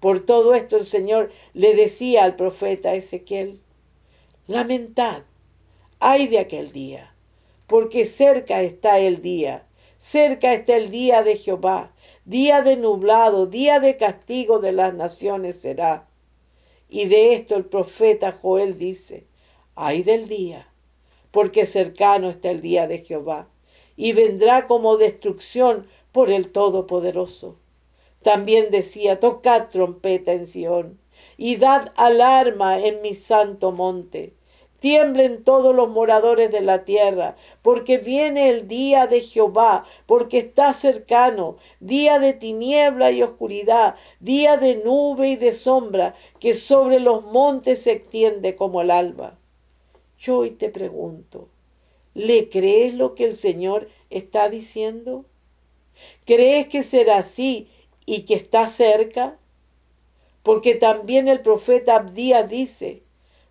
Por 0.00 0.24
todo 0.24 0.54
esto 0.54 0.78
el 0.78 0.86
Señor 0.86 1.30
le 1.52 1.74
decía 1.74 2.24
al 2.24 2.34
profeta 2.34 2.94
Ezequiel, 2.94 3.60
lamentad, 4.46 5.24
ay 6.00 6.28
de 6.28 6.38
aquel 6.38 6.72
día, 6.72 7.14
porque 7.66 8.06
cerca 8.06 8.62
está 8.62 9.00
el 9.00 9.20
día, 9.20 9.67
cerca 9.98 10.54
está 10.54 10.76
el 10.76 10.90
día 10.90 11.22
de 11.22 11.36
Jehová, 11.36 11.92
día 12.24 12.62
de 12.62 12.76
nublado, 12.76 13.46
día 13.46 13.80
de 13.80 13.96
castigo 13.96 14.60
de 14.60 14.72
las 14.72 14.94
naciones 14.94 15.56
será. 15.56 16.08
Y 16.88 17.06
de 17.06 17.34
esto 17.34 17.56
el 17.56 17.64
profeta 17.64 18.38
Joel 18.40 18.78
dice, 18.78 19.26
ay 19.74 20.02
del 20.02 20.28
día, 20.28 20.68
porque 21.30 21.66
cercano 21.66 22.30
está 22.30 22.50
el 22.50 22.60
día 22.60 22.86
de 22.86 22.98
Jehová, 22.98 23.48
y 23.96 24.12
vendrá 24.12 24.66
como 24.66 24.96
destrucción 24.96 25.86
por 26.12 26.30
el 26.30 26.50
Todopoderoso. 26.50 27.58
También 28.22 28.70
decía, 28.70 29.20
tocad 29.20 29.68
trompeta 29.68 30.32
en 30.32 30.46
Sión 30.46 30.98
y 31.36 31.56
dad 31.56 31.92
alarma 31.96 32.80
en 32.80 33.02
mi 33.02 33.14
santo 33.14 33.72
monte. 33.72 34.34
Tiemblen 34.80 35.42
todos 35.42 35.74
los 35.74 35.88
moradores 35.88 36.52
de 36.52 36.60
la 36.60 36.84
tierra, 36.84 37.36
porque 37.62 37.98
viene 37.98 38.48
el 38.48 38.68
día 38.68 39.08
de 39.08 39.20
Jehová, 39.20 39.84
porque 40.06 40.38
está 40.38 40.72
cercano, 40.72 41.56
día 41.80 42.20
de 42.20 42.32
tiniebla 42.32 43.10
y 43.10 43.22
oscuridad, 43.22 43.96
día 44.20 44.56
de 44.56 44.76
nube 44.76 45.30
y 45.30 45.36
de 45.36 45.52
sombra, 45.52 46.14
que 46.38 46.54
sobre 46.54 47.00
los 47.00 47.24
montes 47.24 47.82
se 47.82 47.92
extiende 47.92 48.54
como 48.54 48.80
el 48.80 48.92
alba. 48.92 49.36
Yo 50.18 50.38
hoy 50.38 50.50
te 50.50 50.68
pregunto, 50.68 51.48
¿le 52.14 52.48
crees 52.48 52.94
lo 52.94 53.16
que 53.16 53.24
el 53.24 53.34
Señor 53.34 53.88
está 54.10 54.48
diciendo? 54.48 55.24
¿Crees 56.24 56.68
que 56.68 56.84
será 56.84 57.18
así 57.18 57.68
y 58.06 58.22
que 58.22 58.34
está 58.34 58.68
cerca? 58.68 59.38
Porque 60.44 60.76
también 60.76 61.26
el 61.26 61.40
profeta 61.40 61.96
Abdías 61.96 62.48
dice, 62.48 63.02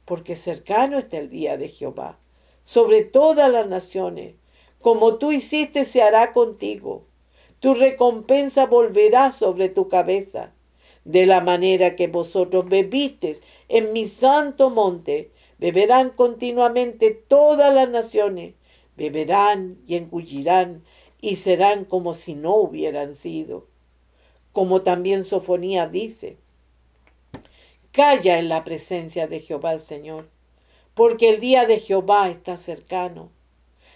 porque 0.07 0.37
cercano 0.37 0.97
está 0.97 1.17
el 1.17 1.29
día 1.29 1.57
de 1.57 1.67
Jehová, 1.67 2.17
sobre 2.63 3.03
todas 3.03 3.51
las 3.51 3.67
naciones. 3.67 4.35
Como 4.79 5.17
tú 5.17 5.33
hiciste 5.33 5.83
se 5.83 6.01
hará 6.01 6.31
contigo. 6.31 7.03
Tu 7.59 7.73
recompensa 7.73 8.65
volverá 8.65 9.31
sobre 9.31 9.67
tu 9.67 9.89
cabeza. 9.89 10.53
De 11.03 11.25
la 11.25 11.41
manera 11.41 11.97
que 11.97 12.07
vosotros 12.07 12.69
bebisteis 12.69 13.43
en 13.67 13.91
mi 13.91 14.07
santo 14.07 14.69
monte, 14.69 15.31
beberán 15.57 16.11
continuamente 16.11 17.11
todas 17.11 17.73
las 17.73 17.89
naciones, 17.89 18.53
beberán 18.95 19.77
y 19.85 19.95
engullirán 19.95 20.83
y 21.19 21.35
serán 21.35 21.83
como 21.83 22.13
si 22.13 22.33
no 22.33 22.55
hubieran 22.55 23.13
sido 23.13 23.67
como 24.57 24.81
también 24.81 25.23
Sofonía 25.23 25.87
dice. 25.87 26.37
Calla 27.97 28.37
en 28.37 28.47
la 28.47 28.63
presencia 28.63 29.25
de 29.25 29.39
Jehová 29.39 29.73
el 29.73 29.79
Señor, 29.79 30.29
porque 30.93 31.31
el 31.31 31.39
día 31.39 31.65
de 31.65 31.79
Jehová 31.79 32.29
está 32.29 32.55
cercano. 32.55 33.31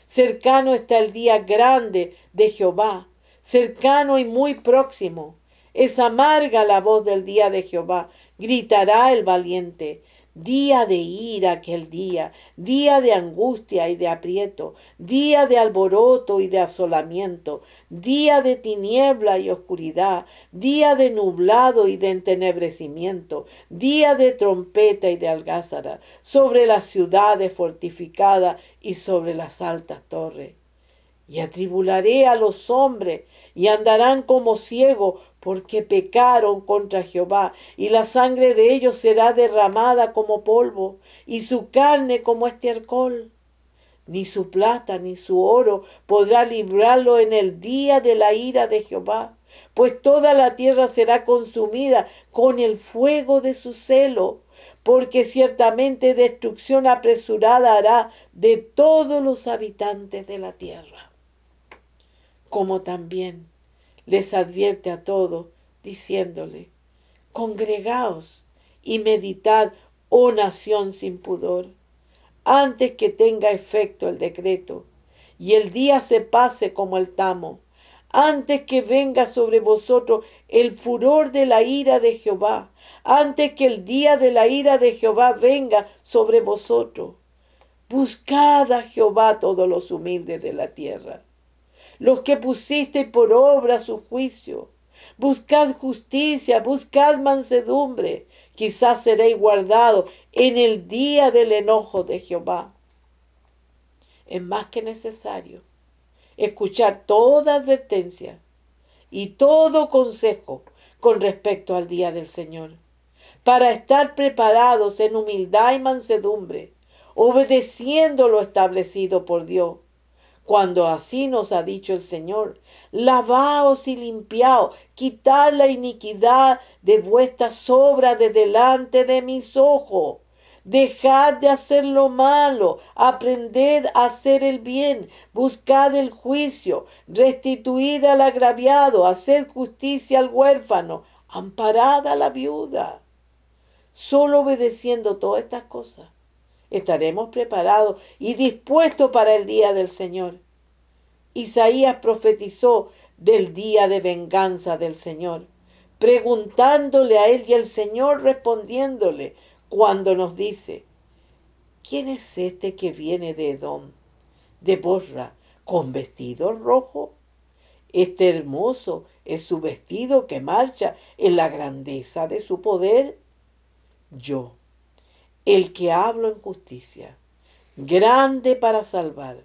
Cercano 0.08 0.74
está 0.74 0.98
el 0.98 1.14
día 1.14 1.38
grande 1.38 2.16
de 2.34 2.50
Jehová, 2.50 3.10
cercano 3.44 4.18
y 4.18 4.26
muy 4.26 4.56
próximo. 4.56 5.36
Es 5.76 6.00
amarga 6.00 6.64
la 6.64 6.82
voz 6.82 7.06
del 7.06 7.26
día 7.26 7.52
de 7.52 7.62
Jehová, 7.62 8.10
gritará 8.40 9.14
el 9.14 9.24
valiente 9.24 10.02
día 10.34 10.86
de 10.86 10.96
ira 10.96 11.52
aquel 11.52 11.90
día, 11.90 12.32
día 12.56 13.02
de 13.02 13.14
angustia 13.14 13.90
y 13.90 13.96
de 13.96 14.08
aprieto, 14.08 14.76
día 14.98 15.46
de 15.46 15.58
alboroto 15.58 16.40
y 16.40 16.48
de 16.48 16.60
asolamiento, 16.60 17.62
día 17.90 18.42
de 18.42 18.56
tiniebla 18.56 19.40
y 19.40 19.50
oscuridad, 19.50 20.26
día 20.52 20.96
de 20.96 21.12
nublado 21.12 21.88
y 21.88 21.98
de 21.98 22.12
entenebrecimiento, 22.12 23.46
día 23.70 24.16
de 24.16 24.32
trompeta 24.32 25.10
y 25.10 25.18
de 25.18 25.28
algázara, 25.28 26.00
sobre 26.22 26.66
las 26.66 26.86
ciudades 26.86 27.52
fortificadas 27.54 28.62
y 28.82 28.96
sobre 28.96 29.34
las 29.34 29.62
altas 29.62 30.02
torres. 30.08 30.56
Y 31.28 31.40
atribularé 31.40 32.28
a 32.28 32.36
los 32.36 32.70
hombres 32.70 33.22
y 33.56 33.68
andarán 33.68 34.22
como 34.22 34.58
ciegos 34.58 35.22
porque 35.42 35.82
pecaron 35.82 36.62
contra 36.62 37.04
Jehová, 37.04 37.54
y 37.76 37.90
la 37.90 38.06
sangre 38.06 38.54
de 38.54 38.74
ellos 38.74 38.96
será 38.96 39.34
derramada 39.34 40.14
como 40.14 40.44
polvo, 40.44 41.00
y 41.26 41.42
su 41.42 41.70
carne 41.70 42.22
como 42.22 42.48
estiércol. 42.48 43.32
Ni 44.08 44.26
su 44.26 44.50
plata 44.50 45.00
ni 45.00 45.16
su 45.16 45.44
oro 45.44 45.84
podrá 46.06 46.46
librarlo 46.46 47.20
en 47.20 47.34
el 47.34 47.60
día 47.60 48.02
de 48.02 48.16
la 48.16 48.34
ira 48.34 48.68
de 48.68 48.84
Jehová, 48.84 49.36
pues 49.74 50.02
toda 50.02 50.34
la 50.34 50.56
tierra 50.56 50.88
será 50.88 51.26
consumida 51.26 52.08
con 52.32 52.60
el 52.60 52.78
fuego 52.78 53.42
de 53.42 53.54
su 53.54 53.74
celo, 53.74 54.42
porque 54.84 55.26
ciertamente 55.26 56.14
destrucción 56.14 56.88
apresurada 56.88 57.78
hará 57.78 58.12
de 58.34 58.58
todos 58.58 59.24
los 59.24 59.48
habitantes 59.48 60.28
de 60.28 60.38
la 60.38 60.54
tierra. 60.54 61.12
Como 62.50 62.82
también 62.82 63.51
les 64.06 64.34
advierte 64.34 64.92
a 64.92 65.04
todos, 65.04 65.48
diciéndole, 65.84 66.70
congregaos 67.32 68.46
y 68.84 69.00
meditad, 69.00 69.74
oh 70.10 70.32
nación 70.32 70.94
sin 70.94 71.18
pudor, 71.18 71.68
antes 72.44 72.94
que 72.94 73.10
tenga 73.10 73.52
efecto 73.52 74.10
el 74.10 74.18
decreto, 74.18 74.86
y 75.40 75.54
el 75.54 75.72
día 75.72 76.02
se 76.02 76.22
pase 76.22 76.74
como 76.74 76.98
el 76.98 77.10
tamo, 77.10 77.60
antes 78.10 78.64
que 78.64 78.82
venga 78.82 79.26
sobre 79.26 79.60
vosotros 79.60 80.26
el 80.50 80.72
furor 80.72 81.32
de 81.32 81.46
la 81.46 81.64
ira 81.64 82.00
de 82.00 82.18
Jehová, 82.18 82.70
antes 83.04 83.54
que 83.54 83.66
el 83.68 83.86
día 83.86 84.18
de 84.18 84.32
la 84.32 84.48
ira 84.48 84.78
de 84.78 84.94
Jehová 84.94 85.34
venga 85.34 85.88
sobre 86.04 86.42
vosotros. 86.42 87.16
Buscad 87.88 88.72
a 88.72 88.84
Jehová 88.84 89.40
todos 89.40 89.68
los 89.68 89.92
humildes 89.92 90.42
de 90.42 90.54
la 90.54 90.74
tierra 90.74 91.24
los 92.02 92.22
que 92.22 92.36
pusisteis 92.36 93.06
por 93.06 93.32
obra 93.32 93.80
su 93.80 94.02
juicio. 94.10 94.70
Buscad 95.18 95.76
justicia, 95.78 96.60
buscad 96.60 97.20
mansedumbre, 97.20 98.26
quizás 98.56 99.04
seréis 99.04 99.38
guardados 99.38 100.10
en 100.32 100.58
el 100.58 100.88
día 100.88 101.30
del 101.30 101.52
enojo 101.52 102.04
de 102.04 102.20
Jehová. 102.20 102.74
Es 104.26 104.42
más 104.42 104.66
que 104.70 104.82
necesario 104.82 105.62
escuchar 106.38 107.04
toda 107.06 107.54
advertencia 107.54 108.40
y 109.12 109.34
todo 109.34 109.92
consejo 109.92 110.64
con 111.00 111.22
respecto 111.22 111.76
al 111.76 111.88
día 111.88 112.12
del 112.12 112.28
Señor. 112.28 112.72
para 113.44 113.72
estar 113.72 114.16
preparados 114.16 115.00
en 115.00 115.16
humildad 115.16 115.74
y 115.74 115.80
mansedumbre, 115.80 116.74
obedeciendo 117.16 118.28
lo 118.28 118.42
establecido 118.42 119.26
por 119.26 119.46
Dios. 119.46 119.78
Cuando 120.52 120.86
así 120.86 121.30
nos 121.30 121.54
ha 121.54 121.64
dicho 121.64 121.94
el 121.94 122.02
Señor, 122.02 122.60
lavaos 122.92 123.88
y 123.88 123.96
limpiaos, 123.96 124.76
quitad 124.96 125.54
la 125.54 125.68
iniquidad 125.68 126.60
de 126.82 127.00
vuestras 127.00 127.70
obras 127.70 128.20
de 128.20 128.32
delante 128.32 129.06
de 129.06 129.22
mis 129.22 129.56
ojos. 129.56 130.18
Dejad 130.66 131.36
de 131.36 131.48
hacer 131.48 131.86
lo 131.86 132.10
malo, 132.10 132.80
aprended 132.96 133.86
a 133.96 134.08
hacer 134.08 134.44
el 134.44 134.60
bien, 134.60 135.08
buscad 135.32 135.96
el 135.96 136.12
juicio, 136.12 136.86
restituid 137.08 138.04
al 138.04 138.20
agraviado, 138.20 139.08
haced 139.08 139.48
justicia 139.54 140.20
al 140.20 140.28
huérfano, 140.34 141.04
amparad 141.30 142.06
a 142.08 142.18
la 142.18 142.30
viuda. 142.30 143.02
Solo 143.94 144.42
obedeciendo 144.42 145.16
todas 145.16 145.44
estas 145.44 145.64
cosas 145.64 146.10
estaremos 146.72 147.30
preparados 147.30 148.02
y 148.18 148.34
dispuestos 148.34 149.12
para 149.12 149.36
el 149.36 149.46
día 149.46 149.74
del 149.74 149.90
Señor. 149.90 150.40
Isaías 151.34 151.98
profetizó 151.98 152.90
del 153.18 153.54
día 153.54 153.88
de 153.88 154.02
venganza 154.02 154.78
del 154.78 154.96
Señor, 154.96 155.46
preguntándole 156.00 157.20
a 157.20 157.28
él 157.28 157.46
y 157.48 157.54
el 157.54 157.68
Señor 157.68 158.24
respondiéndole 158.24 159.36
cuando 159.70 160.16
nos 160.16 160.36
dice, 160.36 160.84
¿quién 161.88 162.08
es 162.10 162.38
este 162.38 162.76
que 162.76 162.92
viene 162.92 163.34
de 163.34 163.52
Edom, 163.52 163.92
de 164.60 164.78
Borra, 164.78 165.34
con 165.64 165.94
vestido 165.94 166.52
rojo? 166.52 167.14
Este 167.94 168.30
hermoso 168.30 169.06
es 169.26 169.44
su 169.44 169.60
vestido 169.60 170.28
que 170.28 170.42
marcha 170.42 170.96
en 171.18 171.36
la 171.36 171.50
grandeza 171.50 172.28
de 172.28 172.40
su 172.40 172.62
poder. 172.62 173.18
Yo, 174.12 174.54
el 175.46 175.74
que 175.74 175.92
hablo 175.92 176.28
en 176.28 176.40
justicia, 176.40 177.18
grande 177.76 178.56
para 178.56 178.84
salvar. 178.84 179.44